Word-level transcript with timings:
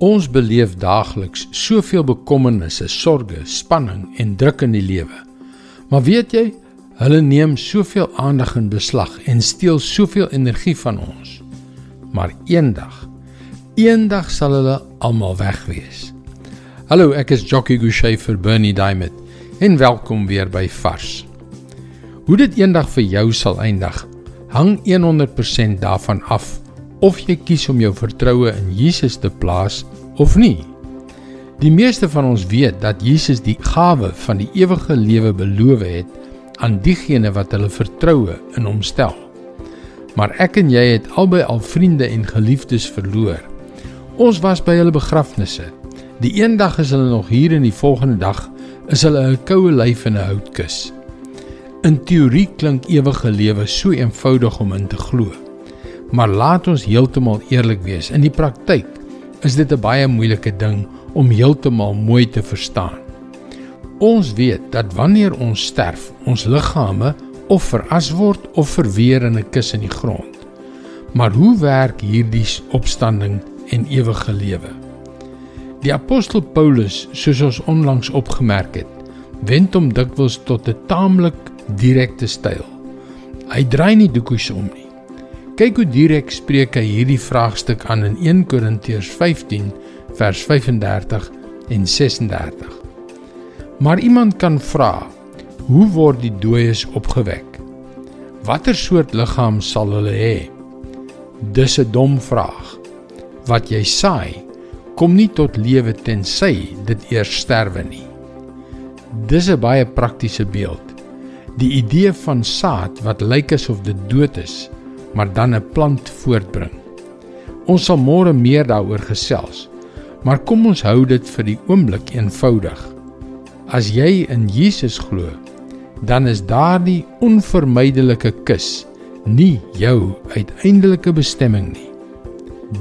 Ons 0.00 0.30
beleef 0.32 0.78
daagliks 0.80 1.42
soveel 1.52 2.06
bekommernisse, 2.08 2.86
sorges, 2.88 3.58
spanning 3.60 4.06
en 4.22 4.30
druk 4.40 4.62
in 4.64 4.72
die 4.72 4.80
lewe. 4.80 5.18
Maar 5.92 6.06
weet 6.06 6.32
jy, 6.32 6.44
hulle 7.02 7.18
neem 7.20 7.52
soveel 7.60 8.08
aandag 8.16 8.54
in 8.56 8.70
beslag 8.72 9.12
en 9.28 9.42
steel 9.44 9.76
soveel 9.84 10.30
energie 10.32 10.72
van 10.80 11.02
ons. 11.04 11.34
Maar 12.16 12.32
eendag, 12.48 13.02
eendag 13.76 14.30
sal 14.32 14.56
hulle 14.56 14.78
almal 15.04 15.36
weg 15.36 15.60
wees. 15.68 16.06
Hallo, 16.88 17.12
ek 17.12 17.36
is 17.36 17.44
Jockey 17.44 17.76
Gouchee 17.76 18.16
vir 18.24 18.40
Bernie 18.40 18.72
Diamond 18.72 19.60
en 19.60 19.76
welkom 19.76 20.24
weer 20.32 20.48
by 20.48 20.64
Vars. 20.80 21.26
Hoe 22.24 22.40
dit 22.40 22.56
eendag 22.56 22.88
vir 22.96 23.04
jou 23.04 23.26
sal 23.36 23.60
eindig, 23.60 24.00
hang 24.56 24.78
100% 24.88 25.84
daarvan 25.84 26.24
af 26.32 26.54
of 27.00 27.18
jy 27.24 27.36
kies 27.36 27.68
om 27.72 27.80
jou 27.80 27.92
vertroue 27.96 28.52
in 28.52 28.68
Jesus 28.76 29.16
te 29.20 29.30
plaas 29.30 29.84
of 30.20 30.36
nie. 30.36 30.60
Die 31.60 31.72
meeste 31.72 32.08
van 32.08 32.24
ons 32.24 32.46
weet 32.48 32.78
dat 32.80 33.02
Jesus 33.04 33.42
die 33.44 33.56
gawe 33.60 34.12
van 34.26 34.40
die 34.40 34.48
ewige 34.56 34.96
lewe 34.96 35.32
beloof 35.36 35.84
het 35.84 36.60
aan 36.60 36.78
diegene 36.84 37.32
wat 37.36 37.52
hulle 37.52 37.68
vertroue 37.72 38.36
in 38.56 38.68
hom 38.68 38.80
stel. 38.84 39.12
Maar 40.16 40.32
ek 40.42 40.56
en 40.60 40.72
jy 40.72 40.86
het 40.94 41.10
albei 41.20 41.42
al 41.44 41.60
vriende 41.64 42.08
en 42.08 42.24
geliefdes 42.28 42.88
verloor. 42.92 43.40
Ons 44.20 44.40
was 44.44 44.60
by 44.64 44.76
hulle 44.80 44.92
begrafnisse. 44.92 45.68
Die 46.20 46.32
een 46.42 46.56
dag 46.60 46.78
is 46.80 46.92
hulle 46.92 47.08
nog 47.08 47.28
hier 47.32 47.54
en 47.56 47.64
die 47.64 47.76
volgende 47.76 48.18
dag 48.20 48.48
is 48.88 49.04
hulle 49.06 49.20
'n 49.32 49.38
koue 49.44 49.72
lyf 49.72 50.04
in 50.04 50.16
'n 50.16 50.26
houtkus. 50.28 50.92
In 51.82 52.04
teorie 52.04 52.48
klink 52.56 52.84
ewige 52.88 53.30
lewe 53.30 53.66
so 53.66 53.90
eenvoudig 53.90 54.60
om 54.60 54.72
in 54.72 54.86
te 54.86 54.96
glo. 54.96 55.49
Maar 56.10 56.28
laat 56.28 56.66
ons 56.66 56.84
heeltemal 56.84 57.40
eerlik 57.48 57.82
wees. 57.82 58.10
In 58.10 58.20
die 58.20 58.32
praktyk 58.34 58.86
is 59.46 59.54
dit 59.56 59.72
'n 59.72 59.80
baie 59.80 60.06
moeilike 60.06 60.56
ding 60.56 60.86
om 61.12 61.30
heeltemal 61.30 61.94
mooi 61.94 62.28
te 62.28 62.42
verstaan. 62.42 62.98
Ons 63.98 64.32
weet 64.32 64.60
dat 64.70 64.92
wanneer 64.94 65.34
ons 65.38 65.66
sterf, 65.66 66.12
ons 66.24 66.44
liggame 66.44 67.14
of 67.48 67.62
veras 67.62 68.10
word 68.10 68.40
of 68.54 68.68
verweer 68.68 69.22
in 69.22 69.38
'n 69.38 69.50
kus 69.50 69.72
in 69.72 69.80
die 69.80 69.96
grond. 70.00 70.36
Maar 71.12 71.32
hoe 71.32 71.58
werk 71.58 72.00
hierdie 72.00 72.46
opstanding 72.70 73.40
en 73.68 73.86
ewige 73.86 74.32
lewe? 74.32 74.70
Die 75.80 75.92
apostel 75.92 76.40
Paulus, 76.40 77.08
soos 77.12 77.40
ons 77.40 77.60
onlangs 77.64 78.10
opgemerk 78.10 78.74
het, 78.74 78.86
wend 79.44 79.74
hom 79.74 79.92
dikwels 79.92 80.40
tot 80.44 80.68
'n 80.68 80.76
taamlik 80.86 81.34
direkte 81.76 82.26
styl. 82.26 82.64
Hy 83.48 83.64
draai 83.64 83.96
nie 83.96 84.10
doekies 84.10 84.50
om 84.50 84.70
nie. 84.74 84.89
Kyk 85.60 85.76
hoe 85.76 85.84
direk 85.92 86.30
spreek 86.32 86.76
hy 86.78 86.86
hierdie 86.86 87.18
vraagstuk 87.20 87.82
aan 87.92 88.00
in 88.06 88.14
1 88.24 88.38
Korintiërs 88.48 89.10
15 89.12 89.66
vers 90.16 90.40
35 90.48 91.26
en 91.76 91.84
36. 91.84 92.70
Maar 93.84 94.00
iemand 94.00 94.38
kan 94.40 94.56
vra: 94.70 95.04
Hoe 95.66 95.84
word 95.92 96.22
die 96.24 96.32
dooies 96.40 96.86
opgewek? 96.96 97.60
Watter 98.48 98.72
soort 98.72 99.12
liggaam 99.12 99.60
sal 99.60 99.92
hulle 99.98 100.16
hê? 100.16 100.48
Dis 101.52 101.76
'n 101.76 101.92
dom 101.92 102.16
vraag. 102.16 102.80
Wat 103.44 103.68
jy 103.68 103.84
saai, 103.84 104.40
kom 104.96 105.12
nie 105.12 105.28
tot 105.28 105.60
lewe 105.60 105.92
tensy 105.92 106.72
dit 106.88 107.00
eers 107.12 107.36
sterwe 107.44 107.84
nie. 107.84 108.06
Dis 109.28 109.50
'n 109.50 109.60
baie 109.60 109.84
praktiese 109.84 110.46
beeld. 110.46 110.86
Die 111.58 111.72
idee 111.84 112.12
van 112.12 112.44
saad 112.44 113.04
wat 113.04 113.20
lyk 113.20 113.52
asof 113.52 113.84
dit 113.84 114.08
dood 114.08 114.38
is, 114.38 114.70
maar 115.14 115.32
dan 115.32 115.54
'n 115.54 115.64
plant 115.72 116.08
voortbring. 116.08 116.72
Ons 117.66 117.84
sal 117.84 117.98
môre 117.98 118.32
meer 118.32 118.66
daaroor 118.66 118.98
gesels. 118.98 119.68
Maar 120.22 120.38
kom 120.38 120.66
ons 120.66 120.82
hou 120.82 121.06
dit 121.06 121.28
vir 121.28 121.44
die 121.44 121.58
oomblik 121.66 122.14
eenvoudig. 122.14 122.80
As 123.68 123.90
jy 123.90 124.26
in 124.28 124.48
Jesus 124.48 124.98
glo, 124.98 125.30
dan 126.02 126.26
is 126.26 126.42
daardie 126.42 127.04
onvermydelike 127.20 128.32
kus 128.44 128.86
nie 129.24 129.60
jou 129.76 130.14
uiteindelike 130.34 131.12
bestemming 131.12 131.72
nie. 131.72 131.88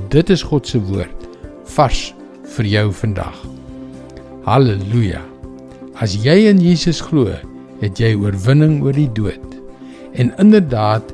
Dit 0.09 0.29
is 0.29 0.43
God 0.43 0.67
se 0.67 0.79
woord 0.79 1.27
vars 1.75 2.13
vir 2.55 2.65
jou 2.65 2.91
vandag. 2.91 3.35
Halleluja. 4.47 5.21
As 5.99 6.15
jy 6.15 6.47
in 6.49 6.61
Jesus 6.63 7.01
glo, 7.03 7.29
het 7.81 7.99
jy 7.99 8.15
oorwinning 8.15 8.79
oor 8.83 8.95
die 8.95 9.09
dood. 9.13 9.43
En 10.15 10.31
inderdaad, 10.41 11.13